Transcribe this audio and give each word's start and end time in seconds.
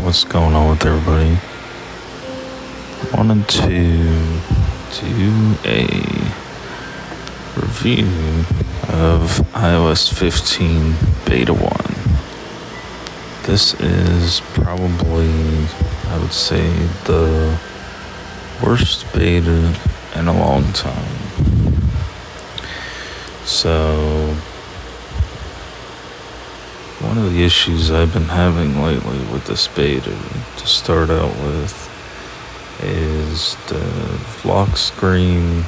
What's 0.00 0.24
going 0.24 0.54
on 0.54 0.70
with 0.70 0.86
everybody? 0.86 1.38
I 3.02 3.16
wanted 3.16 3.46
to 3.48 3.68
do 5.04 5.54
a 5.64 5.84
review 7.60 8.06
of 8.88 9.42
iOS 9.52 10.12
15 10.12 10.94
Beta 11.26 11.52
1. 11.52 11.62
This 13.44 13.74
is 13.80 14.40
probably, 14.54 15.28
I 16.08 16.18
would 16.18 16.32
say, 16.32 16.70
the 17.04 17.58
worst 18.64 19.04
beta 19.12 19.76
in 20.16 20.26
a 20.26 20.32
long 20.32 20.72
time. 20.72 21.82
So, 23.44 24.21
one 27.02 27.18
of 27.18 27.32
the 27.32 27.42
issues 27.42 27.90
I've 27.90 28.12
been 28.12 28.22
having 28.22 28.80
lately 28.80 29.18
with 29.32 29.46
this 29.46 29.68
beta, 29.68 30.16
to 30.56 30.66
start 30.66 31.10
out 31.10 31.34
with, 31.44 31.88
is 32.82 33.56
the 33.68 34.48
lock 34.48 34.76
screen 34.76 35.64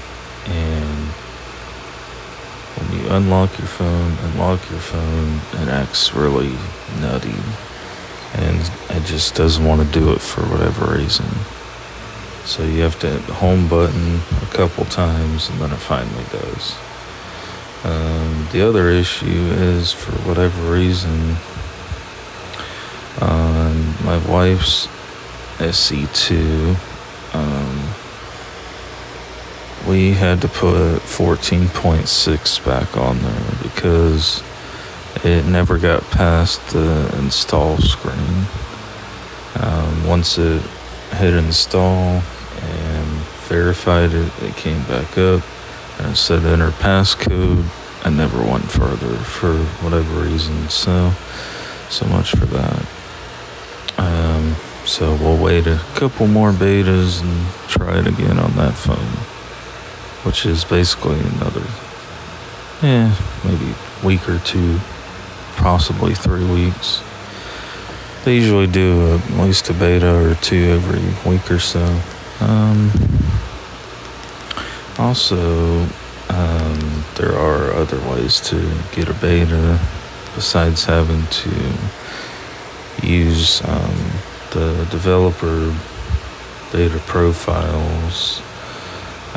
and 0.46 1.08
when 2.76 3.00
you 3.00 3.08
unlock 3.10 3.56
your 3.58 3.68
phone 3.68 4.12
and 4.18 4.38
lock 4.38 4.60
your 4.70 4.80
phone, 4.80 5.40
it 5.62 5.68
acts 5.68 6.12
really 6.12 6.52
nutty. 7.00 7.34
And 8.34 8.70
it 8.90 9.04
just 9.04 9.36
doesn't 9.36 9.64
want 9.64 9.86
to 9.86 9.98
do 10.00 10.12
it 10.12 10.20
for 10.20 10.42
whatever 10.42 10.96
reason. 10.96 11.26
So 12.44 12.64
you 12.64 12.82
have 12.82 12.98
to 13.00 13.10
hit 13.10 13.26
the 13.26 13.34
home 13.34 13.68
button 13.68 14.20
a 14.42 14.46
couple 14.52 14.84
times 14.86 15.48
and 15.48 15.60
then 15.60 15.70
it 15.70 15.76
finally 15.76 16.24
does. 16.32 16.76
Um, 17.84 18.48
the 18.50 18.66
other 18.66 18.88
issue 18.88 19.26
is, 19.26 19.92
for 19.92 20.12
whatever 20.26 20.72
reason, 20.72 21.36
on 23.20 23.94
my 24.02 24.16
wife's 24.26 24.86
SE2, 25.58 26.76
um, 27.34 27.94
we 29.86 30.12
had 30.12 30.40
to 30.40 30.48
put 30.48 31.02
14.6 31.02 32.64
back 32.64 32.96
on 32.96 33.18
there 33.18 33.52
because 33.62 34.42
it 35.22 35.44
never 35.44 35.76
got 35.76 36.02
past 36.04 36.66
the 36.70 37.14
install 37.18 37.76
screen. 37.76 38.46
Um, 39.60 40.06
once 40.06 40.38
it 40.38 40.62
hit 41.18 41.34
install 41.34 42.22
and 42.62 43.06
verified 43.46 44.14
it, 44.14 44.32
it 44.42 44.56
came 44.56 44.82
back 44.84 45.18
up 45.18 45.42
and 45.98 46.16
said 46.16 46.44
enter 46.44 46.70
passcode. 46.70 47.64
I 48.04 48.10
never 48.10 48.42
went 48.42 48.70
further 48.70 49.16
for 49.16 49.56
whatever 49.82 50.20
reason. 50.20 50.68
So, 50.68 51.12
so 51.88 52.06
much 52.06 52.30
for 52.30 52.46
that. 52.46 52.86
Um, 53.96 54.56
so 54.84 55.14
we'll 55.14 55.42
wait 55.42 55.66
a 55.66 55.80
couple 55.94 56.26
more 56.26 56.52
betas 56.52 57.22
and 57.22 57.70
try 57.70 57.98
it 57.98 58.06
again 58.06 58.38
on 58.38 58.54
that 58.56 58.74
phone, 58.74 59.16
which 60.26 60.44
is 60.44 60.64
basically 60.64 61.18
another, 61.20 61.64
yeah, 62.82 63.16
maybe 63.44 63.74
week 64.04 64.28
or 64.28 64.38
two, 64.40 64.78
possibly 65.56 66.14
three 66.14 66.44
weeks. 66.44 67.02
They 68.24 68.36
usually 68.36 68.66
do 68.66 69.14
at 69.14 69.30
least 69.40 69.70
a 69.70 69.74
beta 69.74 70.30
or 70.30 70.34
two 70.36 70.56
every 70.56 71.30
week 71.30 71.50
or 71.50 71.58
so. 71.58 72.00
Um, 72.40 72.90
also, 74.98 75.86
um, 76.28 77.04
there 77.16 77.36
are 77.36 77.72
other 77.72 77.98
ways 78.10 78.40
to 78.48 78.56
get 78.92 79.08
a 79.08 79.14
beta 79.14 79.80
besides 80.34 80.84
having 80.84 81.26
to 81.28 81.50
use 83.02 83.62
um, 83.64 83.96
the 84.50 84.86
developer 84.90 85.74
beta 86.72 86.98
profiles. 87.06 88.42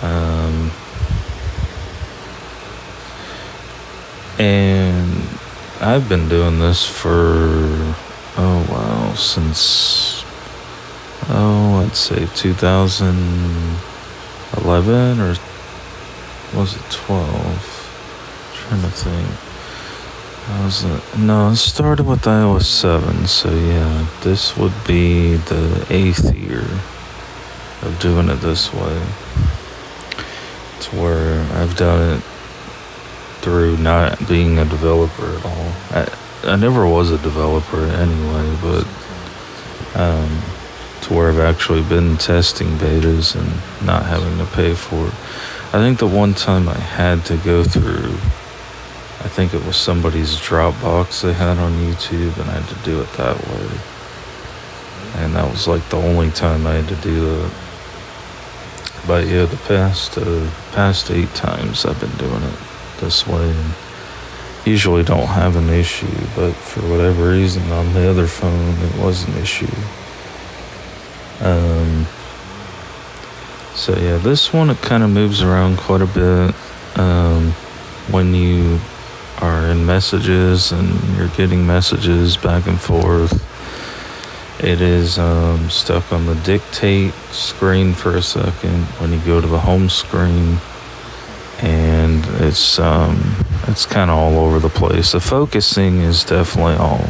Um, 0.01 0.72
and 4.39 5.24
I've 5.81 6.07
been 6.09 6.29
doing 6.29 6.59
this 6.59 6.85
for, 6.85 7.94
oh 8.38 8.66
wow, 8.69 9.13
since, 9.16 10.24
oh, 11.29 11.81
let's 11.84 12.00
say 12.00 12.28
2011 12.35 15.19
or 15.19 15.35
was 16.53 16.75
it 16.75 16.91
12? 16.91 17.78
trying 18.68 18.81
to 18.81 18.90
think. 18.90 19.28
Was 20.63 20.85
uh, 20.85 21.02
no, 21.18 21.50
it 21.50 21.58
started 21.58 22.06
with 22.06 22.22
iOS 22.22 22.63
7, 22.63 23.28
so 23.28 23.53
yeah, 23.53 24.08
this 24.22 24.56
would 24.57 24.74
be 24.86 25.36
the 25.36 25.86
eighth 25.90 26.34
year 26.34 26.66
of 27.81 27.97
doing 28.00 28.30
it 28.30 28.36
this 28.36 28.74
way. 28.74 29.02
It's 30.78 30.91
where 30.94 31.41
I've 31.53 31.75
done 31.75 32.18
it 32.18 32.24
through 33.41 33.78
not 33.78 34.28
being 34.28 34.57
a 34.57 34.66
developer 34.66 35.38
at 35.38 35.46
all. 35.46 35.72
I, 35.91 36.18
I 36.44 36.56
never 36.56 36.88
was 36.88 37.12
a 37.12 37.18
developer 37.18 37.84
anyway, 37.86 38.57
but 38.62 38.88
um, 39.96 40.41
to 41.02 41.13
where 41.13 41.30
I've 41.30 41.40
actually 41.40 41.84
been 41.84 42.18
testing 42.18 42.68
betas 42.78 43.36
and 43.36 43.86
not 43.86 44.06
having 44.06 44.38
to 44.38 44.46
pay 44.53 44.74
for 44.74 45.07
it. 45.07 45.13
I 45.73 45.79
think 45.79 46.00
the 46.00 46.07
one 46.07 46.33
time 46.33 46.69
I 46.69 46.78
had 46.78 47.25
to 47.25 47.35
go 47.38 47.63
through, 47.63 48.13
I 49.19 49.28
think 49.28 49.53
it 49.53 49.66
was 49.66 49.75
somebody's 49.75 50.38
Dropbox 50.38 51.22
they 51.22 51.33
had 51.33 51.57
on 51.57 51.73
YouTube, 51.73 52.39
and 52.39 52.50
I 52.50 52.59
had 52.61 52.69
to 52.69 52.85
do 52.85 53.01
it 53.01 53.11
that 53.13 53.35
way. 53.50 53.69
And 55.22 55.35
that 55.35 55.51
was 55.51 55.67
like 55.67 55.88
the 55.89 55.97
only 55.97 56.31
time 56.31 56.66
I 56.66 56.75
had 56.75 56.88
to 56.88 56.95
do 56.95 57.44
it. 57.44 57.51
But 59.06 59.27
yeah, 59.27 59.45
the 59.45 59.57
past 59.67 60.17
uh, 60.17 60.50
past 60.72 61.11
eight 61.11 61.33
times 61.35 61.85
I've 61.85 62.00
been 62.00 62.16
doing 62.17 62.44
it 62.44 62.59
this 63.01 63.27
way, 63.27 63.50
and 63.50 63.73
usually 64.66 65.03
don't 65.03 65.27
have 65.27 65.57
an 65.57 65.69
issue. 65.69 66.07
But 66.33 66.53
for 66.53 66.81
whatever 66.89 67.31
reason, 67.31 67.69
on 67.73 67.94
the 67.94 68.09
other 68.09 68.27
phone, 68.27 68.75
it 68.79 68.95
was 69.03 69.27
an 69.27 69.38
issue. 69.38 69.75
Um, 71.41 72.07
so 73.77 73.95
yeah, 73.95 74.17
this 74.17 74.51
one 74.51 74.71
it 74.71 74.81
kind 74.81 75.03
of 75.03 75.11
moves 75.11 75.43
around 75.43 75.77
quite 75.77 76.01
a 76.01 76.07
bit 76.07 76.55
um, 76.97 77.51
when 78.09 78.33
you 78.33 78.79
are 79.39 79.67
in 79.67 79.85
messages 79.85 80.71
and 80.71 81.15
you're 81.15 81.27
getting 81.29 81.67
messages 81.67 82.38
back 82.38 82.65
and 82.65 82.81
forth. 82.81 83.43
It 84.59 84.81
is 84.81 85.19
um, 85.19 85.69
stuck 85.69 86.11
on 86.11 86.25
the 86.25 86.33
dictate 86.38 87.13
screen 87.29 87.93
for 87.93 88.17
a 88.17 88.23
second 88.23 88.85
when 88.99 89.13
you 89.13 89.19
go 89.19 89.39
to 89.39 89.45
the 89.45 89.59
home 89.59 89.89
screen, 89.89 90.57
and 91.59 92.25
it's 92.41 92.79
um, 92.79 93.35
it's 93.67 93.85
kind 93.85 94.09
of 94.09 94.17
all 94.17 94.39
over 94.39 94.57
the 94.57 94.69
place. 94.69 95.11
The 95.11 95.19
focusing 95.19 95.99
is 95.99 96.23
definitely 96.23 96.77
all 96.77 97.05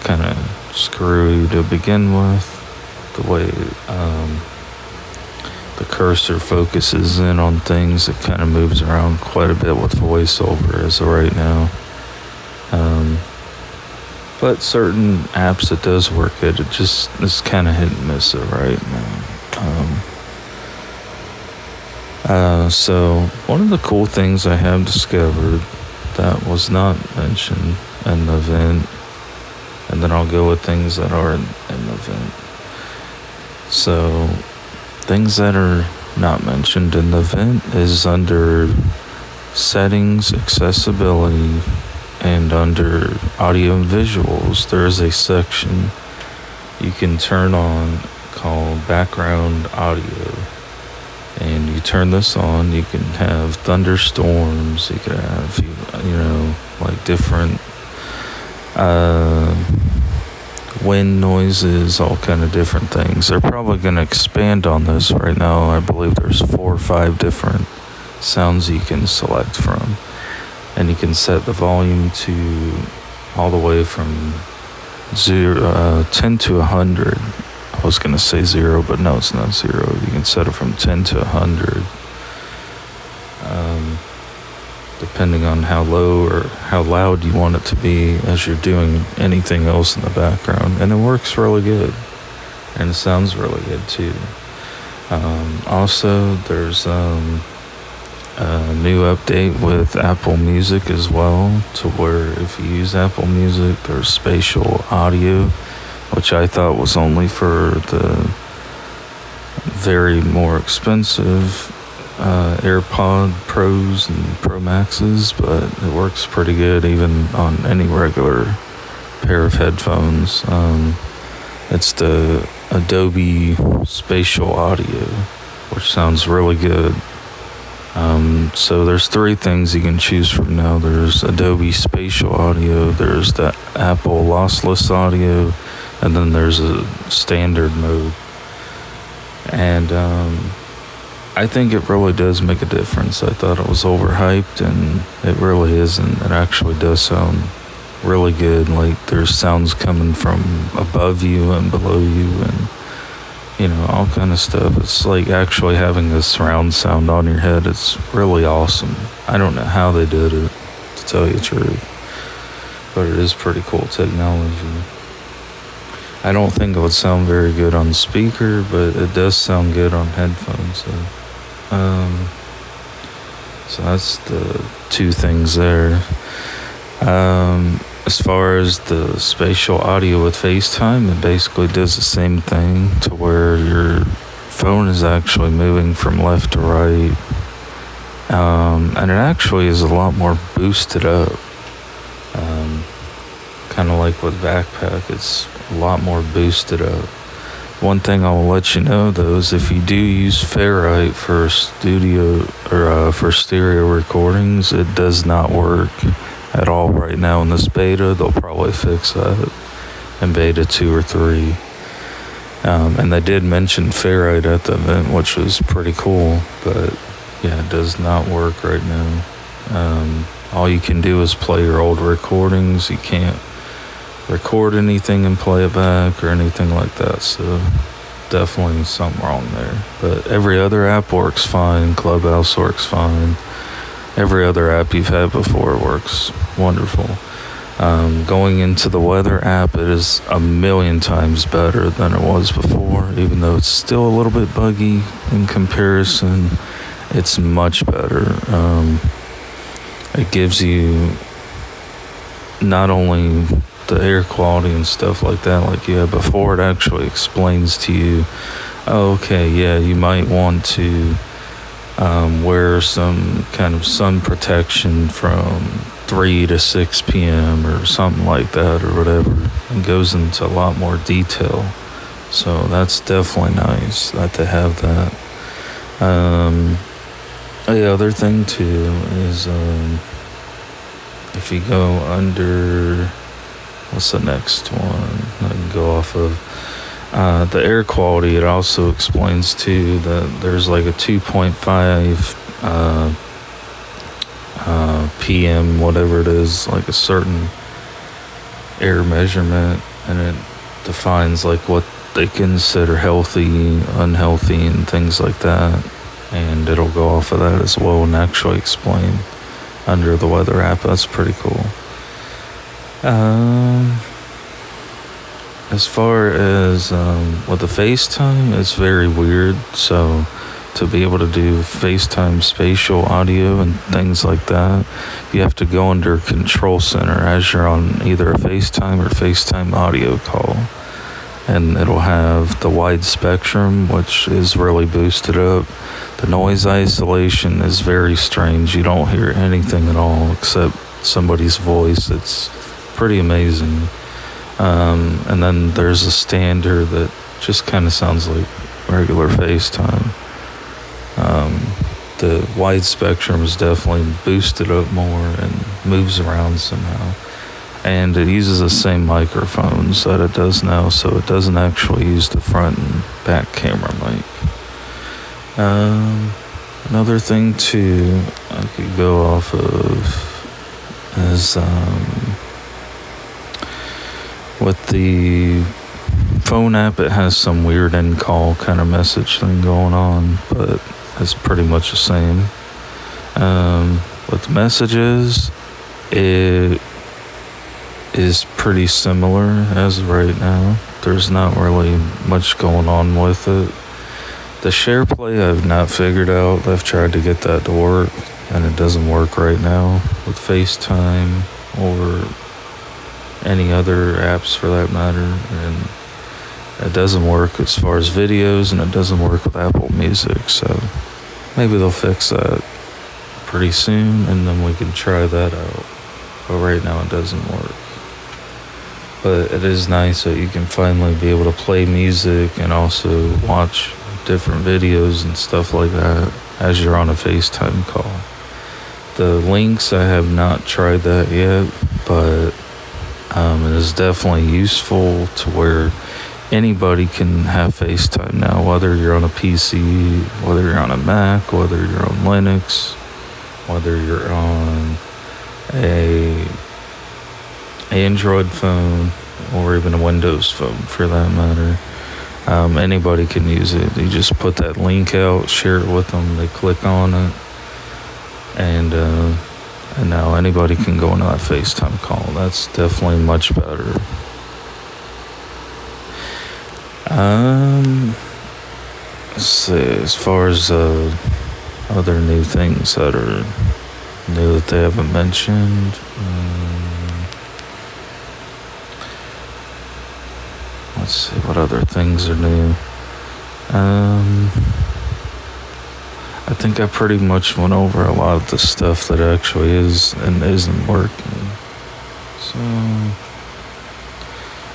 kind 0.00 0.22
of 0.22 0.72
screwy 0.74 1.46
to 1.50 1.62
begin 1.62 2.12
with. 2.14 2.58
The 3.14 3.30
way 3.30 3.44
um, 3.86 4.40
the 5.78 5.84
cursor 5.84 6.38
focuses 6.38 7.18
in 7.18 7.38
on 7.38 7.60
things. 7.60 8.08
It 8.08 8.16
kind 8.16 8.42
of 8.42 8.48
moves 8.48 8.82
around 8.82 9.20
quite 9.20 9.50
a 9.50 9.54
bit 9.54 9.76
with 9.76 9.96
voiceover 9.96 10.84
as 10.84 11.00
of 11.00 11.08
right 11.08 11.34
now. 11.34 11.70
Um, 12.72 13.18
but 14.40 14.60
certain 14.60 15.18
apps 15.34 15.70
it 15.70 15.82
does 15.82 16.10
work 16.10 16.42
at. 16.42 16.58
It 16.58 16.70
just 16.70 17.08
is 17.20 17.40
kind 17.40 17.68
of 17.68 17.74
hit 17.74 17.92
and 17.92 18.08
miss 18.08 18.34
it 18.34 18.44
right 18.50 18.82
now. 18.88 19.24
Um, 19.58 20.00
uh, 22.24 22.68
so 22.68 23.20
one 23.46 23.60
of 23.60 23.70
the 23.70 23.78
cool 23.78 24.06
things 24.06 24.46
I 24.46 24.56
have 24.56 24.84
discovered 24.84 25.60
that 26.16 26.46
was 26.46 26.70
not 26.70 26.96
mentioned 27.16 27.76
in 28.04 28.26
the 28.26 28.36
event, 28.36 28.86
and 29.90 30.02
then 30.02 30.12
I'll 30.12 30.30
go 30.30 30.48
with 30.48 30.60
things 30.60 30.96
that 30.96 31.12
are 31.12 31.34
in 31.34 31.40
the 31.86 31.92
event. 31.92 32.32
So 33.72 34.28
things 35.02 35.36
that 35.36 35.54
are 35.54 35.86
not 36.18 36.44
mentioned 36.44 36.94
in 36.94 37.10
the 37.10 37.18
event 37.18 37.64
is 37.74 38.06
under 38.06 38.68
settings, 39.52 40.32
accessibility, 40.32 41.60
and 42.20 42.52
under 42.52 43.16
audio 43.38 43.76
and 43.76 43.84
visuals, 43.84 44.70
there 44.70 44.86
is 44.86 45.00
a 45.00 45.10
section 45.10 45.90
you 46.80 46.92
can 46.92 47.18
turn 47.18 47.52
on 47.52 47.98
called 48.32 48.86
background 48.86 49.66
audio. 49.74 50.34
And 51.40 51.68
you 51.68 51.80
turn 51.80 52.10
this 52.10 52.36
on, 52.36 52.72
you 52.72 52.82
can 52.84 53.02
have 53.18 53.56
thunderstorms, 53.56 54.90
you 54.90 54.98
can 54.98 55.16
have, 55.16 55.58
you 56.04 56.12
know, 56.12 56.54
like 56.80 57.04
different 57.04 57.60
uh, 58.76 59.54
wind 60.84 61.20
noises, 61.20 62.00
all 62.00 62.16
kind 62.16 62.42
of 62.42 62.52
different 62.52 62.90
things. 62.90 63.28
They're 63.28 63.40
probably 63.40 63.78
going 63.78 63.94
to 63.96 64.02
expand 64.02 64.66
on 64.66 64.84
this 64.84 65.10
right 65.12 65.36
now. 65.36 65.70
I 65.70 65.80
believe 65.80 66.14
there's 66.14 66.40
four 66.40 66.74
or 66.74 66.78
five 66.78 67.18
different 67.18 67.66
sounds 68.20 68.70
you 68.70 68.80
can 68.80 69.06
select 69.06 69.56
from, 69.56 69.96
and 70.76 70.88
you 70.88 70.94
can 70.94 71.14
set 71.14 71.44
the 71.44 71.52
volume 71.52 72.10
to 72.10 72.72
all 73.36 73.50
the 73.50 73.58
way 73.58 73.84
from 73.84 74.34
zero, 75.14 75.62
uh, 75.64 76.04
10 76.04 76.38
to 76.38 76.58
100. 76.58 77.18
I 77.18 77.86
was 77.86 77.98
going 77.98 78.12
to 78.12 78.18
say 78.18 78.42
zero, 78.42 78.82
but 78.82 79.00
no, 79.00 79.16
it's 79.16 79.34
not 79.34 79.52
zero. 79.52 79.94
You 79.94 80.12
can 80.12 80.24
set 80.24 80.46
it 80.46 80.52
from 80.52 80.74
10 80.74 81.04
to 81.04 81.16
100. 81.16 81.82
Um, 83.44 83.91
depending 85.02 85.44
on 85.44 85.64
how 85.64 85.82
low 85.82 86.24
or 86.28 86.42
how 86.70 86.80
loud 86.80 87.24
you 87.24 87.34
want 87.34 87.56
it 87.56 87.64
to 87.64 87.74
be 87.74 88.14
as 88.24 88.46
you're 88.46 88.56
doing 88.62 89.04
anything 89.18 89.64
else 89.64 89.96
in 89.96 90.02
the 90.02 90.10
background. 90.10 90.80
And 90.80 90.92
it 90.92 90.96
works 90.96 91.36
really 91.36 91.60
good. 91.60 91.92
And 92.76 92.90
it 92.90 92.94
sounds 92.94 93.34
really 93.34 93.60
good 93.64 93.82
too. 93.88 94.14
Um, 95.10 95.60
also, 95.66 96.36
there's 96.46 96.86
um, 96.86 97.42
a 98.36 98.74
new 98.76 99.02
update 99.02 99.60
with 99.60 99.96
Apple 99.96 100.36
Music 100.36 100.88
as 100.88 101.10
well, 101.10 101.62
to 101.74 101.88
where 101.90 102.28
if 102.40 102.60
you 102.60 102.66
use 102.66 102.94
Apple 102.94 103.26
Music, 103.26 103.76
there's 103.82 104.08
spatial 104.08 104.84
audio, 104.88 105.48
which 106.14 106.32
I 106.32 106.46
thought 106.46 106.78
was 106.78 106.96
only 106.96 107.26
for 107.26 107.72
the 107.90 108.30
very 109.64 110.20
more 110.20 110.56
expensive 110.56 111.76
uh, 112.18 112.56
AirPod 112.60 113.32
Pros 113.46 114.08
and 114.08 114.24
Pro 114.36 114.60
Maxes, 114.60 115.32
but 115.32 115.64
it 115.82 115.92
works 115.94 116.26
pretty 116.26 116.54
good 116.54 116.84
even 116.84 117.26
on 117.34 117.64
any 117.66 117.86
regular 117.86 118.44
pair 119.22 119.44
of 119.44 119.54
headphones. 119.54 120.46
Um, 120.48 120.94
it's 121.70 121.92
the 121.92 122.48
Dolby 122.88 123.56
Spatial 123.84 124.52
Audio, 124.52 125.06
which 125.74 125.90
sounds 125.90 126.28
really 126.28 126.56
good. 126.56 126.94
Um, 127.94 128.50
so 128.54 128.84
there's 128.84 129.08
three 129.08 129.34
things 129.34 129.74
you 129.74 129.82
can 129.82 129.98
choose 129.98 130.30
from 130.30 130.56
now. 130.56 130.78
There's 130.78 131.20
Dolby 131.22 131.72
Spatial 131.72 132.32
Audio, 132.32 132.90
there's 132.90 133.34
the 133.34 133.54
Apple 133.74 134.24
Lossless 134.24 134.90
Audio, 134.90 135.52
and 136.00 136.16
then 136.16 136.32
there's 136.32 136.58
a 136.58 136.84
standard 137.10 137.72
mode. 137.76 138.12
And 139.50 139.92
um, 139.92 140.50
I 141.34 141.46
think 141.46 141.72
it 141.72 141.88
really 141.88 142.12
does 142.12 142.42
make 142.42 142.60
a 142.60 142.66
difference. 142.66 143.22
I 143.22 143.32
thought 143.32 143.58
it 143.58 143.66
was 143.66 143.84
overhyped, 143.84 144.60
and 144.60 145.02
it 145.24 145.40
really 145.40 145.72
isn't. 145.72 146.20
It 146.20 146.30
actually 146.30 146.78
does 146.78 147.00
sound 147.00 147.42
really 148.04 148.32
good. 148.32 148.68
Like 148.68 149.06
there's 149.06 149.34
sounds 149.34 149.72
coming 149.72 150.12
from 150.12 150.68
above 150.76 151.22
you 151.22 151.52
and 151.52 151.70
below 151.70 151.98
you, 151.98 152.28
and 152.42 152.68
you 153.58 153.68
know, 153.68 153.86
all 153.86 154.06
kind 154.06 154.32
of 154.32 154.40
stuff. 154.40 154.76
It's 154.76 155.06
like 155.06 155.28
actually 155.28 155.76
having 155.76 156.12
a 156.12 156.20
surround 156.20 156.74
sound 156.74 157.08
on 157.08 157.26
your 157.26 157.38
head. 157.38 157.66
It's 157.66 157.96
really 158.12 158.44
awesome. 158.44 158.94
I 159.26 159.38
don't 159.38 159.54
know 159.54 159.64
how 159.64 159.90
they 159.92 160.04
did 160.04 160.34
it, 160.34 160.50
to 160.96 161.06
tell 161.06 161.26
you 161.26 161.34
the 161.34 161.40
truth, 161.40 162.92
but 162.94 163.06
it 163.06 163.18
is 163.18 163.32
pretty 163.32 163.62
cool 163.62 163.86
technology. 163.86 164.82
I 166.24 166.32
don't 166.32 166.50
think 166.50 166.76
it 166.76 166.80
would 166.80 166.92
sound 166.92 167.26
very 167.26 167.52
good 167.52 167.74
on 167.74 167.94
speaker, 167.94 168.62
but 168.70 168.94
it 168.96 169.14
does 169.14 169.34
sound 169.34 169.74
good 169.74 169.94
on 169.94 170.06
headphones. 170.08 170.84
So, 170.84 170.90
um, 171.72 172.28
so 173.66 173.82
that's 173.82 174.18
the 174.28 174.62
two 174.90 175.10
things 175.10 175.54
there. 175.54 176.02
Um, 177.00 177.80
as 178.04 178.20
far 178.20 178.58
as 178.58 178.78
the 178.80 179.18
spatial 179.18 179.78
audio 179.78 180.22
with 180.22 180.36
FaceTime, 180.36 181.10
it 181.10 181.22
basically 181.22 181.68
does 181.68 181.96
the 181.96 182.02
same 182.02 182.42
thing 182.42 182.90
to 183.00 183.14
where 183.14 183.56
your 183.56 184.04
phone 184.50 184.88
is 184.88 185.02
actually 185.02 185.50
moving 185.50 185.94
from 185.94 186.22
left 186.22 186.52
to 186.52 186.60
right. 186.60 187.16
Um, 188.30 188.94
and 188.96 189.10
it 189.10 189.14
actually 189.14 189.66
is 189.66 189.80
a 189.80 189.88
lot 189.88 190.14
more 190.14 190.38
boosted 190.54 191.06
up. 191.06 191.32
Um, 192.34 192.84
kind 193.70 193.88
of 193.88 193.98
like 193.98 194.22
with 194.22 194.34
Backpack, 194.42 195.10
it's 195.10 195.48
a 195.70 195.74
lot 195.76 196.02
more 196.02 196.20
boosted 196.20 196.82
up. 196.82 197.08
One 197.82 197.98
thing 197.98 198.24
I 198.24 198.30
will 198.30 198.46
let 198.46 198.76
you 198.76 198.80
know 198.80 199.10
though 199.10 199.34
is 199.34 199.52
if 199.52 199.72
you 199.72 199.82
do 199.82 199.96
use 199.96 200.40
Ferrite 200.40 201.14
for 201.14 201.48
studio 201.48 202.46
or 202.70 202.88
uh, 202.88 203.10
for 203.10 203.32
stereo 203.32 203.88
recordings, 203.88 204.72
it 204.72 204.94
does 204.94 205.26
not 205.26 205.50
work 205.50 205.90
at 206.54 206.68
all 206.68 206.90
right 206.90 207.18
now 207.18 207.42
in 207.42 207.48
this 207.48 207.66
beta. 207.66 208.14
They'll 208.14 208.30
probably 208.30 208.70
fix 208.70 209.14
that 209.14 209.52
in 210.20 210.32
beta 210.32 210.64
two 210.64 210.94
or 210.94 211.02
three. 211.02 211.56
Um, 212.62 213.00
and 213.00 213.12
they 213.12 213.18
did 213.18 213.42
mention 213.42 213.86
ferrite 213.86 214.46
at 214.46 214.62
the 214.62 214.74
event, 214.74 215.12
which 215.12 215.36
was 215.36 215.60
pretty 215.62 215.92
cool. 215.92 216.40
But 216.62 216.96
yeah, 217.42 217.64
it 217.64 217.68
does 217.68 217.98
not 217.98 218.28
work 218.28 218.62
right 218.62 218.84
now. 218.84 219.24
Um, 219.70 220.24
all 220.52 220.68
you 220.68 220.78
can 220.78 221.00
do 221.00 221.20
is 221.20 221.34
play 221.34 221.64
your 221.64 221.80
old 221.80 221.98
recordings. 221.98 222.90
You 222.90 222.98
can't 222.98 223.36
record 224.28 224.74
anything 224.74 225.26
and 225.26 225.36
play 225.36 225.64
it 225.64 225.74
back 225.74 226.22
or 226.22 226.28
anything 226.28 226.70
like 226.70 226.94
that. 226.96 227.22
So 227.22 227.58
definitely 228.30 228.84
something 228.84 229.22
wrong 229.22 229.46
there. 229.52 229.82
But 230.00 230.26
every 230.28 230.58
other 230.58 230.86
app 230.86 231.12
works 231.12 231.46
fine. 231.46 231.94
Clubhouse 231.94 232.56
works 232.56 232.84
fine 232.84 233.36
every 234.16 234.44
other 234.44 234.70
app 234.70 234.92
you've 234.94 235.08
had 235.08 235.32
before 235.32 235.76
works 235.76 236.32
wonderful. 236.58 237.08
Um, 237.82 238.24
going 238.26 238.58
into 238.58 238.88
the 238.88 239.00
weather 239.00 239.42
app, 239.44 239.74
it 239.74 239.88
is 239.88 240.20
a 240.28 240.38
million 240.38 241.00
times 241.00 241.46
better 241.46 241.90
than 241.90 242.12
it 242.12 242.20
was 242.20 242.52
before, 242.52 243.10
even 243.16 243.40
though 243.40 243.56
it's 243.56 243.66
still 243.66 244.06
a 244.06 244.14
little 244.14 244.30
bit 244.30 244.54
buggy 244.54 245.02
in 245.32 245.46
comparison. 245.46 246.50
It's 247.10 247.38
much 247.38 247.84
better. 247.86 248.38
Um, 248.54 249.00
it 250.14 250.30
gives 250.30 250.62
you 250.62 251.16
not 252.60 252.90
only 252.90 253.46
the 253.92 254.02
air 254.02 254.24
quality 254.24 254.72
and 254.72 254.86
stuff 254.86 255.22
like 255.22 255.42
that, 255.42 255.58
like 255.66 255.82
had 255.82 256.10
before, 256.10 256.54
it 256.54 256.60
actually 256.60 257.06
explains 257.06 257.76
to 257.76 257.92
you, 257.92 258.24
oh, 258.86 259.18
okay, 259.20 259.48
yeah, 259.48 259.78
you 259.78 259.94
might 259.94 260.26
want 260.26 260.64
to 260.64 261.14
um, 261.98 262.42
wear 262.42 262.80
some 262.80 263.44
kind 263.52 263.74
of 263.74 263.84
sun 263.84 264.20
protection 264.20 265.08
from 265.08 265.60
3 266.06 266.46
to 266.46 266.58
6 266.58 267.02
p.m. 267.02 267.66
or 267.66 267.84
something 267.84 268.24
like 268.24 268.52
that 268.52 268.82
or 268.82 268.96
whatever. 268.96 269.50
It 269.70 269.86
goes 269.86 270.14
into 270.14 270.46
a 270.46 270.48
lot 270.48 270.78
more 270.78 270.96
detail. 270.98 271.62
So 272.30 272.62
that's 272.64 273.00
definitely 273.00 273.56
nice 273.56 274.10
that 274.12 274.32
they 274.34 274.46
have 274.46 274.80
that. 274.80 275.12
Um, 276.02 276.78
the 277.66 277.92
other 277.92 278.10
thing 278.10 278.46
too 278.46 278.90
is 279.12 279.46
um, 279.46 279.98
if 281.34 281.52
you 281.52 281.60
go 281.60 281.98
under, 282.06 283.10
what's 283.92 284.10
the 284.12 284.20
next 284.20 284.72
one? 284.72 285.50
I 285.50 285.52
can 285.52 285.70
go 285.72 285.96
off 285.96 286.16
of 286.16 286.38
uh, 287.12 287.44
the 287.44 287.62
air 287.62 287.84
quality, 287.84 288.36
it 288.36 288.44
also 288.44 288.90
explains 288.90 289.54
too 289.54 289.98
that 289.98 290.40
there's 290.40 290.66
like 290.66 290.86
a 290.86 290.92
2.5 290.92 292.62
uh, 292.62 293.14
uh, 294.64 295.10
PM, 295.20 295.78
whatever 295.78 296.20
it 296.20 296.26
is, 296.26 296.66
like 296.68 296.88
a 296.88 296.92
certain 296.92 297.48
air 298.80 299.02
measurement, 299.02 299.82
and 300.06 300.18
it 300.18 300.34
defines 300.84 301.44
like 301.44 301.68
what 301.68 301.84
they 302.14 302.26
consider 302.28 302.96
healthy, 302.96 303.80
unhealthy, 303.96 304.66
and 304.66 304.88
things 304.88 305.20
like 305.20 305.38
that. 305.40 305.84
And 306.32 306.66
it'll 306.66 306.90
go 306.90 307.10
off 307.10 307.32
of 307.32 307.40
that 307.40 307.60
as 307.60 307.76
well 307.76 308.04
and 308.04 308.16
actually 308.16 308.56
explain 308.56 309.18
under 309.86 310.16
the 310.16 310.26
weather 310.26 310.62
app. 310.62 310.80
That's 310.80 311.04
pretty 311.04 311.34
cool. 311.34 311.66
Um, 313.02 313.98
as 315.72 315.86
far 315.86 316.28
as 316.28 316.92
um, 316.92 317.32
with 317.48 317.60
the 317.60 317.66
FaceTime, 317.66 318.52
it's 318.58 318.74
very 318.74 319.08
weird. 319.08 319.56
So 319.74 320.26
to 320.74 320.86
be 320.86 321.02
able 321.02 321.18
to 321.18 321.26
do 321.26 321.60
FaceTime 321.60 322.42
spatial 322.42 323.04
audio 323.06 323.60
and 323.60 323.74
things 323.80 324.24
like 324.24 324.46
that, 324.46 324.86
you 325.32 325.40
have 325.40 325.54
to 325.56 325.64
go 325.64 325.88
under 325.88 326.18
Control 326.18 326.78
Center 326.78 327.26
as 327.26 327.52
you're 327.52 327.66
on 327.66 328.06
either 328.06 328.30
a 328.30 328.34
FaceTime 328.34 329.04
or 329.04 329.08
FaceTime 329.08 329.72
audio 329.72 330.18
call. 330.18 330.56
And 331.48 331.76
it'll 331.76 332.00
have 332.00 332.60
the 332.60 332.70
wide 332.70 333.02
spectrum, 333.02 333.88
which 333.88 334.28
is 334.28 334.56
really 334.56 334.86
boosted 334.86 335.36
up. 335.36 335.66
The 336.18 336.28
noise 336.28 336.66
isolation 336.66 337.62
is 337.62 337.80
very 337.80 338.14
strange. 338.14 338.76
You 338.76 338.84
don't 338.84 339.08
hear 339.08 339.30
anything 339.30 339.88
at 339.88 339.96
all 339.96 340.30
except 340.30 340.76
somebody's 341.04 341.56
voice. 341.56 342.10
It's 342.10 342.61
pretty 343.02 343.18
amazing. 343.18 343.88
Um, 344.60 345.18
and 345.26 345.42
then 345.42 345.72
there's 345.72 346.04
a 346.04 346.12
standard 346.12 346.84
that 346.90 347.10
just 347.40 347.66
kind 347.66 347.84
of 347.84 347.92
sounds 347.92 348.28
like 348.28 348.46
regular 348.88 349.28
FaceTime. 349.28 350.06
Um, 351.18 351.52
the 352.18 352.48
wide 352.56 352.84
spectrum 352.84 353.42
is 353.42 353.56
definitely 353.56 354.14
boosted 354.24 354.70
up 354.70 354.88
more 354.92 355.18
and 355.40 355.52
moves 355.84 356.20
around 356.20 356.60
somehow. 356.60 357.12
And 357.84 358.16
it 358.16 358.28
uses 358.28 358.60
the 358.60 358.70
same 358.70 359.04
microphones 359.04 360.04
that 360.04 360.20
it 360.20 360.32
does 360.34 360.62
now, 360.62 360.88
so 360.88 361.16
it 361.18 361.26
doesn't 361.26 361.58
actually 361.58 362.04
use 362.04 362.28
the 362.28 362.40
front 362.40 362.78
and 362.78 363.02
back 363.24 363.52
camera 363.52 363.92
mic. 363.94 365.58
Um, 365.58 366.30
another 366.88 367.18
thing 367.18 367.54
too, 367.54 368.22
I 368.50 368.64
could 368.76 368.96
go 368.96 369.22
off 369.22 369.52
of 369.54 370.28
is 371.18 371.56
um, 371.56 372.36
with 374.62 374.86
the 374.88 375.62
phone 376.42 376.74
app, 376.74 377.00
it 377.00 377.10
has 377.10 377.36
some 377.36 377.64
weird 377.64 377.94
end 377.94 378.18
call 378.18 378.54
kind 378.56 378.80
of 378.80 378.88
message 378.88 379.38
thing 379.38 379.60
going 379.60 379.94
on, 379.94 380.38
but 380.50 380.82
it's 381.18 381.34
pretty 381.34 381.62
much 381.62 381.90
the 381.90 381.96
same. 381.96 382.44
Um, 383.36 384.00
with 384.30 384.48
messages, 384.50 385.50
it 386.10 386.80
is 388.14 388.44
pretty 388.56 388.86
similar 388.86 389.66
as 389.74 390.02
right 390.02 390.38
now. 390.38 390.78
There's 391.02 391.30
not 391.30 391.56
really 391.56 391.96
much 392.26 392.58
going 392.58 392.88
on 392.88 393.20
with 393.20 393.48
it. 393.48 393.72
The 394.62 394.70
share 394.70 395.04
play 395.04 395.42
I've 395.42 395.66
not 395.66 395.90
figured 395.90 396.28
out. 396.30 396.66
I've 396.68 396.84
tried 396.84 397.12
to 397.14 397.20
get 397.20 397.40
that 397.40 397.64
to 397.64 397.72
work 397.72 398.10
and 398.50 398.64
it 398.64 398.76
doesn't 398.76 399.08
work 399.08 399.38
right 399.38 399.60
now 399.60 399.94
with 400.26 400.36
FaceTime 400.36 401.40
or 401.80 402.41
any 403.44 403.72
other 403.72 404.14
apps 404.14 404.56
for 404.56 404.68
that 404.68 404.92
matter. 404.92 405.18
And 405.18 405.88
it 406.86 406.92
doesn't 406.92 407.26
work 407.26 407.60
as 407.60 407.78
far 407.78 407.96
as 407.96 408.10
videos 408.10 408.72
and 408.72 408.80
it 408.80 408.90
doesn't 408.90 409.20
work 409.20 409.44
with 409.44 409.56
Apple 409.56 409.92
Music. 409.92 410.48
So 410.48 410.82
maybe 411.56 411.78
they'll 411.78 411.90
fix 411.90 412.30
that 412.30 412.60
pretty 413.46 413.72
soon 413.72 414.26
and 414.28 414.46
then 414.46 414.64
we 414.64 414.74
can 414.74 414.92
try 414.92 415.26
that 415.26 415.54
out. 415.54 415.86
But 416.48 416.58
right 416.58 416.82
now 416.82 417.02
it 417.02 417.10
doesn't 417.10 417.50
work. 417.50 417.74
But 419.22 419.52
it 419.52 419.62
is 419.62 419.88
nice 419.88 420.24
that 420.24 420.36
you 420.36 420.48
can 420.48 420.64
finally 420.66 421.14
be 421.14 421.28
able 421.28 421.44
to 421.44 421.52
play 421.52 421.84
music 421.84 422.58
and 422.58 422.72
also 422.72 423.36
watch 423.46 423.94
different 424.24 424.64
videos 424.64 425.24
and 425.24 425.36
stuff 425.36 425.72
like 425.74 425.90
that 425.92 426.32
as 426.58 426.82
you're 426.82 426.96
on 426.96 427.10
a 427.10 427.12
FaceTime 427.12 427.84
call. 427.86 428.10
The 429.16 429.36
links, 429.48 429.92
I 429.92 430.04
have 430.04 430.32
not 430.32 430.64
tried 430.64 431.00
that 431.00 431.30
yet, 431.30 431.70
but 432.06 432.52
um, 433.34 433.64
it 433.64 433.72
is 433.72 433.92
definitely 433.92 434.46
useful 434.46 435.26
to 435.26 435.50
where 435.50 435.90
anybody 436.50 437.06
can 437.06 437.44
have 437.44 437.74
FaceTime 437.74 438.34
now, 438.34 438.66
whether 438.66 438.94
you're 438.94 439.14
on 439.14 439.24
a 439.24 439.28
PC, 439.28 440.22
whether 440.46 440.62
you're 440.62 440.78
on 440.78 440.90
a 440.90 440.96
Mac, 440.98 441.52
whether 441.52 441.78
you're 441.78 442.06
on 442.06 442.16
Linux, 442.26 442.92
whether 443.68 443.96
you're 443.96 444.30
on 444.30 444.96
a 445.72 446.46
Android 447.90 448.48
phone 448.48 449.10
or 449.54 449.76
even 449.76 449.94
a 449.94 450.02
Windows 450.02 450.50
phone 450.50 450.76
for 450.76 451.06
that 451.06 451.30
matter. 451.32 451.78
Um, 452.46 452.76
anybody 452.76 453.26
can 453.26 453.48
use 453.48 453.72
it. 453.72 453.96
You 453.96 454.08
just 454.08 454.34
put 454.34 454.56
that 454.56 454.76
link 454.76 455.14
out, 455.14 455.48
share 455.48 455.78
it 455.78 455.86
with 455.86 456.08
them. 456.08 456.36
They 456.36 456.48
click 456.48 456.84
on 456.84 457.14
it, 457.14 457.32
and 458.56 458.92
uh, 458.92 459.36
and 459.96 460.10
now 460.10 460.34
anybody 460.34 460.76
can 460.76 460.96
go 460.96 461.12
into 461.12 461.24
that 461.24 461.38
FaceTime 461.38 461.98
call. 462.00 462.32
That's 462.34 462.66
definitely 462.72 463.22
much 463.24 463.54
better. 463.54 464.00
Um, 467.10 468.14
let's 469.32 469.44
see. 469.44 469.74
As 469.74 470.14
far 470.14 470.48
as 470.48 470.70
uh, 470.70 471.14
other 471.90 472.20
new 472.20 472.42
things 472.42 472.94
that 472.94 473.14
are 473.14 473.44
new 474.28 474.54
that 474.54 474.66
they 474.68 474.82
haven't 474.82 475.12
mentioned. 475.12 475.98
Um, 476.18 477.26
let's 480.96 481.12
see 481.12 481.36
what 481.40 481.56
other 481.56 481.82
things 481.82 482.28
are 482.28 482.36
new. 482.36 482.74
Um, 483.70 484.50
I 486.44 486.54
think 486.54 486.80
I 486.80 486.86
pretty 486.86 487.18
much 487.18 487.56
went 487.56 487.72
over 487.72 488.04
a 488.04 488.12
lot 488.12 488.36
of 488.42 488.50
the 488.50 488.58
stuff 488.58 489.08
that 489.08 489.20
actually 489.20 489.70
is 489.70 490.12
and 490.14 490.42
isn't 490.42 490.86
working. 490.88 491.32
So, 492.40 492.58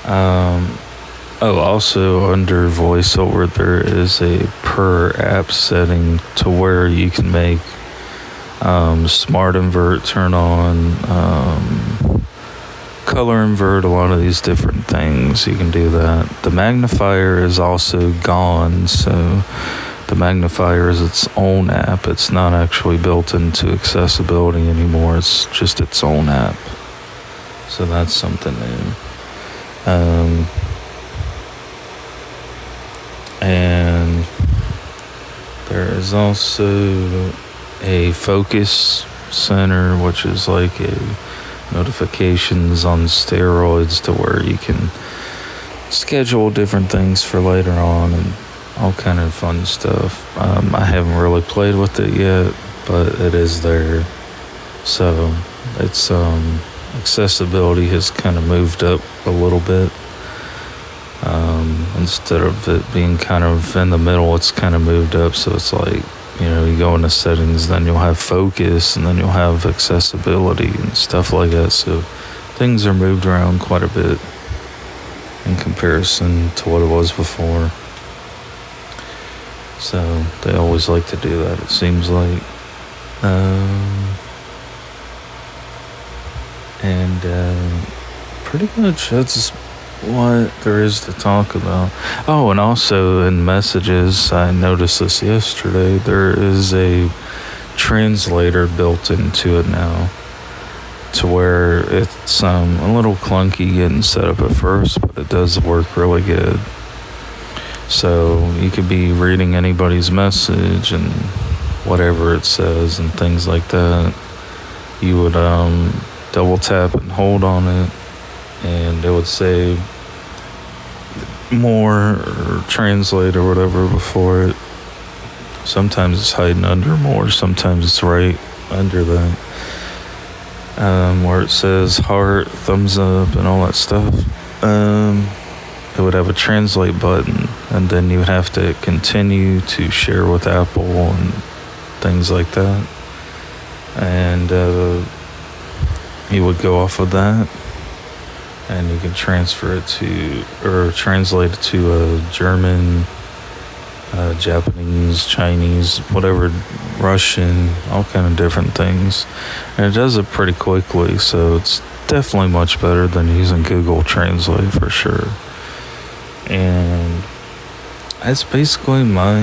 um, 0.05 0.77
oh, 1.41 1.59
also 1.59 2.31
under 2.31 2.69
voiceover, 2.69 3.53
there 3.53 3.79
is 3.79 4.21
a 4.21 4.47
per 4.63 5.11
app 5.17 5.51
setting 5.51 6.19
to 6.37 6.49
where 6.49 6.87
you 6.87 7.11
can 7.11 7.31
make 7.31 7.59
um, 8.61 9.07
smart 9.07 9.55
invert 9.55 10.05
turn 10.05 10.33
on, 10.33 10.95
um, 11.09 12.25
color 13.05 13.43
invert, 13.43 13.83
a 13.83 13.89
lot 13.89 14.11
of 14.11 14.19
these 14.19 14.41
different 14.41 14.85
things. 14.85 15.45
You 15.45 15.55
can 15.55 15.69
do 15.69 15.89
that. 15.89 16.29
The 16.43 16.49
magnifier 16.49 17.43
is 17.43 17.59
also 17.59 18.13
gone, 18.21 18.87
so 18.87 19.43
the 20.07 20.15
magnifier 20.15 20.89
is 20.89 21.01
its 21.01 21.27
own 21.35 21.69
app. 21.69 22.07
It's 22.07 22.31
not 22.31 22.53
actually 22.53 22.97
built 22.97 23.33
into 23.33 23.67
accessibility 23.69 24.69
anymore, 24.69 25.17
it's 25.17 25.45
just 25.47 25.79
its 25.79 26.03
own 26.03 26.29
app. 26.29 26.55
So 27.69 27.85
that's 27.85 28.13
something 28.13 28.53
new. 28.53 28.93
Um, 29.85 30.47
and 33.41 34.25
there 35.69 35.93
is 35.93 36.13
also 36.13 37.31
a 37.81 38.11
focus 38.13 39.05
center, 39.29 39.97
which 39.97 40.25
is 40.25 40.47
like 40.47 40.79
a 40.79 40.97
notifications 41.73 42.85
on 42.85 43.01
steroids 43.01 44.01
to 44.01 44.13
where 44.13 44.41
you 44.41 44.57
can 44.57 44.89
schedule 45.91 46.49
different 46.49 46.89
things 46.89 47.23
for 47.23 47.39
later 47.39 47.71
on 47.71 48.13
and 48.13 48.33
all 48.79 48.93
kind 48.93 49.19
of 49.19 49.33
fun 49.33 49.65
stuff. 49.65 50.37
Um, 50.37 50.75
I 50.75 50.85
haven't 50.85 51.15
really 51.15 51.41
played 51.41 51.75
with 51.75 51.99
it 51.99 52.13
yet, 52.13 52.53
but 52.87 53.19
it 53.19 53.33
is 53.33 53.61
there. 53.61 54.03
So 54.83 55.35
it's 55.79 56.11
um, 56.11 56.59
accessibility 56.95 57.87
has 57.89 58.11
kind 58.11 58.37
of 58.37 58.47
moved 58.47 58.83
up 58.83 59.01
a 59.25 59.31
little 59.31 59.59
bit. 59.59 59.91
Um, 61.23 61.87
instead 61.97 62.41
of 62.41 62.67
it 62.67 62.83
being 62.93 63.17
kind 63.17 63.43
of 63.43 63.75
in 63.75 63.89
the 63.89 63.97
middle, 63.97 64.35
it's 64.35 64.51
kind 64.51 64.75
of 64.75 64.81
moved 64.81 65.15
up. 65.15 65.35
So 65.35 65.55
it's 65.55 65.73
like 65.73 66.03
you 66.39 66.45
know, 66.45 66.65
you 66.65 66.77
go 66.77 66.93
into 66.93 67.09
settings, 67.09 67.67
then 67.67 67.85
you'll 67.85 67.97
have 67.97 68.19
focus, 68.19 68.95
and 68.95 69.05
then 69.05 69.17
you'll 69.17 69.29
have 69.29 69.65
accessibility 69.65 70.67
and 70.67 70.95
stuff 70.95 71.33
like 71.33 71.49
that. 71.51 71.71
So 71.71 72.01
things 72.57 72.85
are 72.85 72.93
moved 72.93 73.25
around 73.25 73.59
quite 73.59 73.81
a 73.81 73.87
bit 73.87 74.19
in 75.45 75.55
comparison 75.55 76.51
to 76.51 76.69
what 76.69 76.83
it 76.83 76.89
was 76.89 77.11
before. 77.11 77.71
So 79.79 80.23
they 80.43 80.55
always 80.55 80.89
like 80.89 81.05
to 81.07 81.17
do 81.17 81.37
that, 81.43 81.59
it 81.59 81.69
seems 81.69 82.09
like. 82.09 82.43
Um, 83.23 84.15
and 86.83 87.25
uh, 87.25 87.85
pretty 88.43 88.69
much 88.79 89.09
that's 89.09 89.49
what 90.01 90.51
there 90.63 90.81
is 90.83 91.01
to 91.01 91.13
talk 91.13 91.55
about. 91.55 91.91
Oh, 92.27 92.49
and 92.51 92.59
also 92.59 93.23
in 93.27 93.43
messages, 93.43 94.31
I 94.31 94.51
noticed 94.51 94.99
this 94.99 95.23
yesterday. 95.23 95.97
There 95.97 96.31
is 96.31 96.73
a 96.73 97.09
translator 97.75 98.67
built 98.67 99.09
into 99.09 99.59
it 99.59 99.67
now, 99.67 100.09
to 101.13 101.27
where 101.27 101.79
it's 101.93 102.43
um, 102.43 102.77
a 102.77 102.93
little 102.95 103.15
clunky 103.15 103.73
getting 103.73 104.01
set 104.01 104.25
up 104.25 104.39
at 104.39 104.55
first, 104.55 105.01
but 105.01 105.17
it 105.17 105.29
does 105.29 105.59
work 105.59 105.95
really 105.97 106.21
good. 106.21 106.59
So 107.89 108.51
you 108.59 108.69
could 108.69 108.89
be 108.89 109.11
reading 109.11 109.55
anybody's 109.55 110.11
message 110.11 110.91
and 110.91 111.11
whatever 111.85 112.35
it 112.35 112.43
says 112.43 112.99
and 112.99 113.11
things 113.13 113.47
like 113.47 113.67
that. 113.69 114.13
You 115.01 115.21
would 115.23 115.35
um, 115.35 115.93
double 116.31 116.57
tap 116.57 116.93
and 116.95 117.11
hold 117.11 117.43
on 117.43 117.67
it 117.67 117.89
and 118.63 119.05
it 119.05 119.11
would 119.11 119.27
say 119.27 119.77
more 121.51 122.15
or 122.15 122.63
translate 122.67 123.35
or 123.35 123.47
whatever 123.47 123.87
before 123.87 124.43
it. 124.43 124.55
Sometimes 125.65 126.19
it's 126.19 126.33
hiding 126.33 126.65
under 126.65 126.95
more, 126.97 127.29
sometimes 127.29 127.85
it's 127.85 128.03
right 128.03 128.37
under 128.71 129.03
that. 129.03 129.39
Um, 130.77 131.23
where 131.23 131.41
it 131.41 131.49
says 131.49 131.97
heart, 131.97 132.47
thumbs 132.49 132.97
up, 132.99 133.35
and 133.35 133.47
all 133.47 133.65
that 133.65 133.73
stuff. 133.73 134.13
Um, 134.63 135.27
it 135.97 136.01
would 136.01 136.13
have 136.13 136.29
a 136.29 136.33
translate 136.33 136.99
button, 136.99 137.47
and 137.69 137.89
then 137.89 138.09
you 138.09 138.19
would 138.19 138.27
have 138.27 138.49
to 138.51 138.75
continue 138.81 139.61
to 139.61 139.89
share 139.89 140.25
with 140.25 140.47
Apple 140.47 140.83
and 140.83 141.33
things 142.01 142.29
like 142.29 142.51
that. 142.51 142.87
And 143.97 144.51
uh, 144.51 145.03
you 146.29 146.45
would 146.45 146.59
go 146.59 146.79
off 146.79 146.99
of 146.99 147.11
that 147.11 147.47
and 148.69 148.89
you 148.89 148.97
can 148.99 149.13
transfer 149.13 149.75
it 149.75 149.87
to 149.87 150.43
or 150.63 150.91
translate 150.91 151.53
it 151.53 151.61
to 151.61 151.93
a 151.93 152.31
German, 152.31 153.03
uh, 154.13 154.33
Japanese, 154.39 155.25
Chinese, 155.25 155.99
whatever, 156.11 156.49
Russian, 156.99 157.69
all 157.89 158.03
kind 158.05 158.27
of 158.27 158.35
different 158.35 158.75
things, 158.75 159.25
and 159.77 159.85
it 159.85 159.95
does 159.95 160.17
it 160.17 160.25
pretty 160.25 160.53
quickly. 160.53 161.17
So 161.17 161.55
it's 161.55 161.79
definitely 162.07 162.49
much 162.49 162.81
better 162.81 163.07
than 163.07 163.27
using 163.27 163.63
Google 163.63 164.03
Translate 164.03 164.73
for 164.73 164.89
sure. 164.89 165.27
And 166.49 167.23
that's 168.21 168.43
basically 168.43 169.03
my 169.03 169.41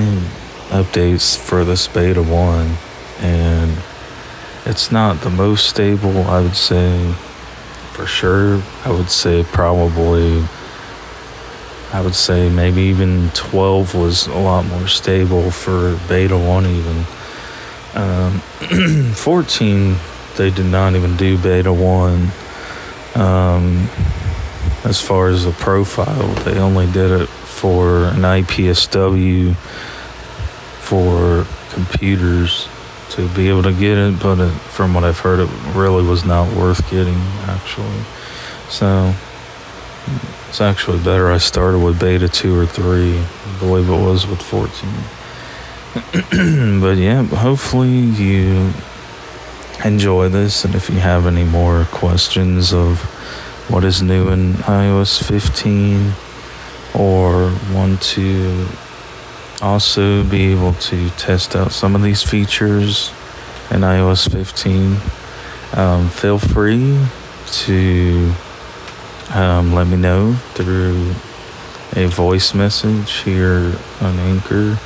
updates 0.69 1.37
for 1.37 1.63
this 1.63 1.87
beta 1.87 2.21
one, 2.21 2.75
and 3.19 3.77
it's 4.65 4.91
not 4.91 5.21
the 5.21 5.29
most 5.29 5.69
stable, 5.69 6.27
I 6.27 6.41
would 6.41 6.55
say 6.55 7.13
for 7.93 8.05
sure. 8.05 8.61
I 8.83 8.91
would 8.91 9.09
say 9.09 9.43
probably, 9.43 10.43
I 11.93 12.01
would 12.01 12.15
say 12.15 12.49
maybe 12.49 12.81
even 12.81 13.29
12 13.33 13.95
was 13.95 14.27
a 14.27 14.37
lot 14.37 14.65
more 14.65 14.87
stable 14.87 15.49
for 15.49 15.97
beta 16.09 16.37
1 16.37 16.65
even. 16.65 17.05
Um, 17.93 18.39
14, 19.13 19.95
they 20.35 20.49
did 20.49 20.65
not 20.65 20.95
even 20.95 21.15
do 21.15 21.37
beta 21.37 21.71
1. 21.71 22.31
Um, 23.15 23.87
as 24.85 25.01
far 25.01 25.27
as 25.29 25.45
the 25.45 25.51
profile, 25.51 26.27
they 26.43 26.59
only 26.59 26.85
did 26.91 27.09
it 27.09 27.27
for 27.27 28.05
an 28.05 28.21
IPSW 28.21 29.55
for 30.79 31.47
computers 31.71 32.69
to 33.09 33.27
be 33.29 33.49
able 33.49 33.63
to 33.63 33.73
get 33.73 33.97
it, 33.97 34.19
but 34.19 34.39
it, 34.39 34.51
from 34.51 34.93
what 34.93 35.03
I've 35.03 35.17
heard, 35.17 35.39
it 35.39 35.49
really 35.73 36.07
was 36.07 36.23
not 36.23 36.55
worth 36.55 36.87
getting 36.91 37.17
actually. 37.47 38.03
So 38.69 39.13
it's 40.49 40.61
actually 40.61 40.99
better 40.99 41.31
I 41.31 41.39
started 41.39 41.79
with 41.79 41.99
beta 41.99 42.29
2 42.29 42.59
or 42.59 42.67
3, 42.67 43.17
I 43.17 43.59
believe 43.59 43.89
it 43.89 43.99
was 43.99 44.27
with 44.27 44.41
14. 44.41 44.89
but 46.81 46.97
yeah, 46.97 47.23
hopefully 47.23 47.89
you 47.89 48.71
enjoy 49.83 50.29
this, 50.29 50.63
and 50.63 50.75
if 50.75 50.89
you 50.89 50.99
have 50.99 51.25
any 51.25 51.43
more 51.43 51.85
questions 51.85 52.71
of 52.71 53.14
what 53.67 53.83
is 53.83 54.01
new 54.01 54.29
in 54.29 54.53
iOS 54.53 55.23
15 55.23 56.13
or 56.93 57.53
want 57.73 58.01
to 58.01 58.67
also 59.61 60.23
be 60.23 60.51
able 60.51 60.73
to 60.73 61.09
test 61.11 61.55
out 61.55 61.71
some 61.71 61.95
of 61.95 62.01
these 62.01 62.21
features 62.21 63.11
in 63.71 63.81
iOS 63.81 64.31
15, 64.31 64.97
um, 65.79 66.09
feel 66.09 66.37
free 66.37 67.03
to 67.47 68.33
um, 69.33 69.73
let 69.73 69.87
me 69.87 69.97
know 69.97 70.33
through 70.53 71.13
a 71.95 72.07
voice 72.07 72.53
message 72.53 73.23
here 73.23 73.75
on 74.01 74.19
Anchor 74.19 74.77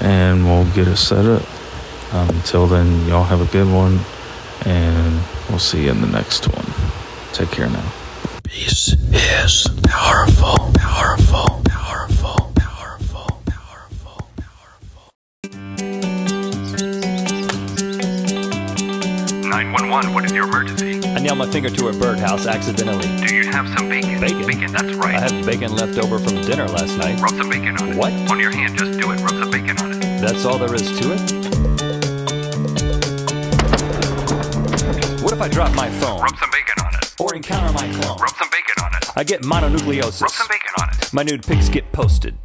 and 0.00 0.44
we'll 0.44 0.70
get 0.72 0.88
it 0.88 0.96
set 0.96 1.24
up. 1.24 1.42
Um, 2.12 2.28
until 2.30 2.66
then, 2.66 3.06
y'all 3.06 3.24
have 3.24 3.40
a 3.40 3.52
good 3.52 3.72
one 3.72 4.00
and 4.64 5.22
we'll 5.48 5.58
see 5.58 5.84
you 5.84 5.90
in 5.90 6.00
the 6.00 6.06
next 6.06 6.46
one. 6.48 6.66
Take 7.32 7.50
care 7.50 7.68
now. 7.68 7.97
Peace 8.48 8.94
is 9.12 9.68
powerful, 9.82 10.56
powerful, 10.74 11.60
powerful, 11.66 12.52
powerful, 12.56 13.42
powerful, 13.44 14.30
powerful. 14.36 15.12
911, 19.42 20.14
what 20.14 20.24
is 20.24 20.32
your 20.32 20.44
emergency? 20.48 21.06
I 21.08 21.18
nailed 21.20 21.36
my 21.36 21.46
finger 21.50 21.68
to 21.68 21.88
a 21.88 21.92
birdhouse 21.92 22.46
accidentally. 22.46 23.06
Do 23.26 23.34
you 23.34 23.46
have 23.50 23.68
some 23.76 23.90
bacon? 23.90 24.18
Bacon? 24.18 24.46
Bacon, 24.46 24.72
that's 24.72 24.94
right. 24.94 25.16
I 25.16 25.20
had 25.20 25.44
bacon 25.44 25.76
left 25.76 25.98
over 25.98 26.18
from 26.18 26.40
dinner 26.42 26.66
last 26.68 26.96
night. 26.96 27.20
Rub 27.20 27.32
some 27.32 27.50
bacon 27.50 27.76
on 27.76 27.90
it. 27.90 27.96
What? 27.96 28.12
On 28.30 28.40
your 28.40 28.50
hand, 28.50 28.78
just 28.78 28.98
do 28.98 29.10
it. 29.12 29.20
Rub 29.20 29.30
some 29.30 29.50
bacon 29.50 29.78
on 29.78 29.92
it. 29.92 30.00
That's 30.22 30.46
all 30.46 30.56
there 30.56 30.74
is 30.74 30.98
to 31.00 31.12
it? 31.12 31.20
What 35.22 35.34
if 35.34 35.42
I 35.42 35.48
drop 35.48 35.74
my 35.74 35.90
phone 35.90 36.22
Rub 36.22 36.34
some 36.38 36.50
bacon 36.50 36.82
on 36.82 36.86
it. 36.86 36.87
Or 37.28 37.34
encounter 37.34 37.72
my 37.72 37.86
clone? 38.00 38.18
Rub 38.18 38.30
some 38.36 38.48
bacon 38.50 38.84
on 38.84 38.94
it. 38.94 39.04
I 39.16 39.24
get 39.24 39.42
mononucleosis. 39.42 40.22
Rub 40.22 40.30
some 40.30 40.48
bacon 40.48 40.70
on 40.80 40.88
it. 40.90 41.12
My 41.12 41.22
nude 41.22 41.46
pics 41.46 41.68
get 41.68 41.90
posted. 41.92 42.36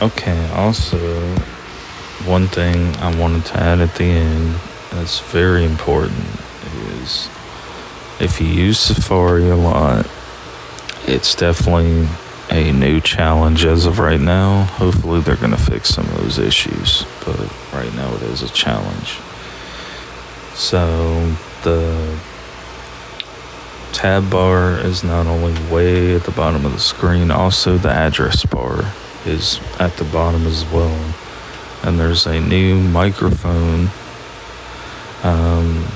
Okay, 0.00 0.48
also, 0.52 0.96
one 2.24 2.46
thing 2.46 2.94
I 2.98 3.12
wanted 3.18 3.44
to 3.46 3.60
add 3.60 3.80
at 3.80 3.96
the 3.96 4.04
end 4.04 4.54
that's 4.92 5.18
very 5.18 5.64
important 5.64 6.24
is 7.02 7.28
if 8.20 8.40
you 8.40 8.46
use 8.46 8.78
Safari 8.78 9.48
a 9.48 9.56
lot, 9.56 10.10
it's 11.06 11.34
definitely 11.34 12.08
a 12.50 12.72
new 12.72 13.00
challenge 13.00 13.64
as 13.64 13.86
of 13.86 13.98
right 13.98 14.20
now. 14.20 14.64
Hopefully, 14.64 15.20
they're 15.20 15.36
going 15.36 15.52
to 15.52 15.56
fix 15.56 15.90
some 15.90 16.06
of 16.06 16.16
those 16.22 16.38
issues, 16.38 17.04
but 17.24 17.38
right 17.72 17.94
now 17.94 18.14
it 18.14 18.22
is 18.22 18.42
a 18.42 18.48
challenge. 18.48 19.18
So, 20.54 21.36
the 21.62 22.18
tab 23.92 24.30
bar 24.30 24.78
is 24.78 25.04
not 25.04 25.26
only 25.26 25.52
way 25.72 26.14
at 26.14 26.24
the 26.24 26.30
bottom 26.32 26.64
of 26.64 26.72
the 26.72 26.80
screen, 26.80 27.30
also 27.30 27.78
the 27.78 27.90
address 27.90 28.44
bar 28.44 28.92
is 29.24 29.60
at 29.78 29.96
the 29.96 30.04
bottom 30.04 30.46
as 30.46 30.64
well. 30.66 31.14
And 31.82 31.98
there's 31.98 32.26
a 32.26 32.40
new 32.40 32.80
microphone 32.80 33.88
um, 35.22 35.86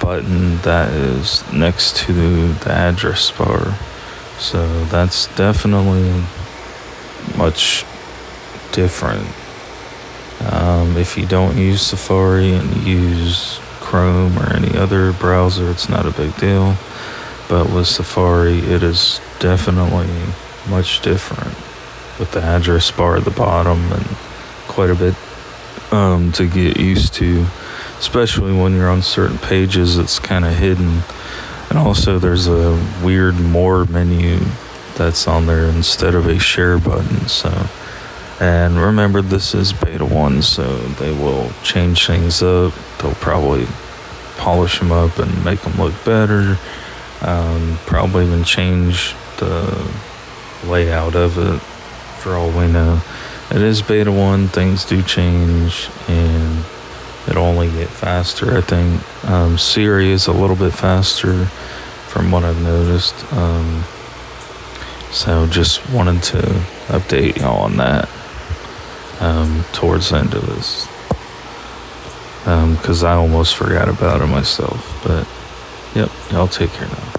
button 0.00 0.58
that 0.58 0.92
is 0.92 1.50
next 1.52 1.96
to 1.96 2.52
the 2.54 2.70
address 2.70 3.30
bar. 3.30 3.76
So 4.38 4.84
that's 4.86 5.26
definitely 5.36 6.24
much 7.36 7.84
different. 8.72 9.26
Um, 10.52 10.96
if 10.96 11.16
you 11.16 11.26
don't 11.26 11.56
use 11.56 11.82
Safari 11.82 12.52
and 12.52 12.76
use 12.86 13.58
Chrome 13.80 14.38
or 14.38 14.52
any 14.52 14.76
other 14.76 15.12
browser, 15.12 15.70
it's 15.70 15.88
not 15.88 16.06
a 16.06 16.10
big 16.10 16.36
deal. 16.36 16.76
But 17.48 17.70
with 17.72 17.86
Safari, 17.86 18.58
it 18.58 18.82
is 18.82 19.20
definitely 19.40 20.08
much 20.68 21.00
different 21.00 21.54
with 22.18 22.32
the 22.32 22.42
address 22.42 22.90
bar 22.90 23.16
at 23.16 23.24
the 23.24 23.30
bottom 23.30 23.92
and 23.92 24.04
quite 24.66 24.90
a 24.90 24.94
bit 24.94 25.14
um, 25.92 26.32
to 26.32 26.46
get 26.46 26.78
used 26.78 27.14
to, 27.14 27.46
especially 27.98 28.52
when 28.52 28.74
you're 28.74 28.88
on 28.88 29.02
certain 29.02 29.38
pages. 29.38 29.98
It's 29.98 30.18
kind 30.18 30.44
of 30.44 30.54
hidden, 30.54 31.02
and 31.68 31.78
also 31.78 32.18
there's 32.18 32.46
a 32.46 32.72
weird 33.02 33.38
more 33.38 33.84
menu 33.86 34.38
that's 34.96 35.28
on 35.28 35.46
there 35.46 35.66
instead 35.66 36.14
of 36.14 36.26
a 36.26 36.38
share 36.38 36.78
button. 36.78 37.28
So, 37.28 37.66
and 38.40 38.76
remember, 38.76 39.22
this 39.22 39.54
is 39.54 39.72
beta 39.72 40.04
one, 40.04 40.42
so 40.42 40.78
they 41.00 41.12
will 41.12 41.50
change 41.62 42.06
things 42.06 42.42
up. 42.42 42.72
They'll 42.98 43.14
probably 43.14 43.66
polish 44.36 44.78
them 44.78 44.92
up 44.92 45.18
and 45.18 45.44
make 45.44 45.60
them 45.60 45.74
look 45.74 45.94
better. 46.04 46.58
Um, 47.20 47.78
probably 47.86 48.26
even 48.26 48.44
change 48.44 49.14
the 49.38 49.90
layout 50.64 51.14
of 51.14 51.36
it 51.38 51.60
for 52.18 52.34
all 52.34 52.50
we 52.50 52.68
know. 52.68 53.00
It 53.50 53.62
is 53.62 53.80
beta 53.82 54.12
1, 54.12 54.48
things 54.48 54.84
do 54.84 55.02
change, 55.02 55.88
and 56.06 56.47
it'll 57.28 57.44
only 57.44 57.70
get 57.70 57.88
faster. 57.88 58.56
I 58.56 58.60
think 58.60 59.28
um, 59.28 59.58
Siri 59.58 60.10
is 60.10 60.26
a 60.26 60.32
little 60.32 60.56
bit 60.56 60.72
faster 60.72 61.44
from 62.08 62.30
what 62.30 62.42
I've 62.42 62.60
noticed. 62.62 63.14
Um, 63.32 63.84
so 65.10 65.46
just 65.46 65.88
wanted 65.90 66.22
to 66.24 66.38
update 66.88 67.38
y'all 67.38 67.62
on 67.62 67.76
that 67.76 68.08
um, 69.20 69.64
towards 69.72 70.10
the 70.10 70.18
end 70.18 70.34
of 70.34 70.46
this. 70.46 70.86
Because 72.44 73.04
I 73.04 73.14
almost 73.14 73.56
forgot 73.56 73.88
about 73.88 74.22
it 74.22 74.26
myself. 74.26 75.00
But, 75.04 75.28
yep, 75.94 76.10
y'all 76.32 76.48
take 76.48 76.70
care 76.70 76.88
now. 76.88 77.17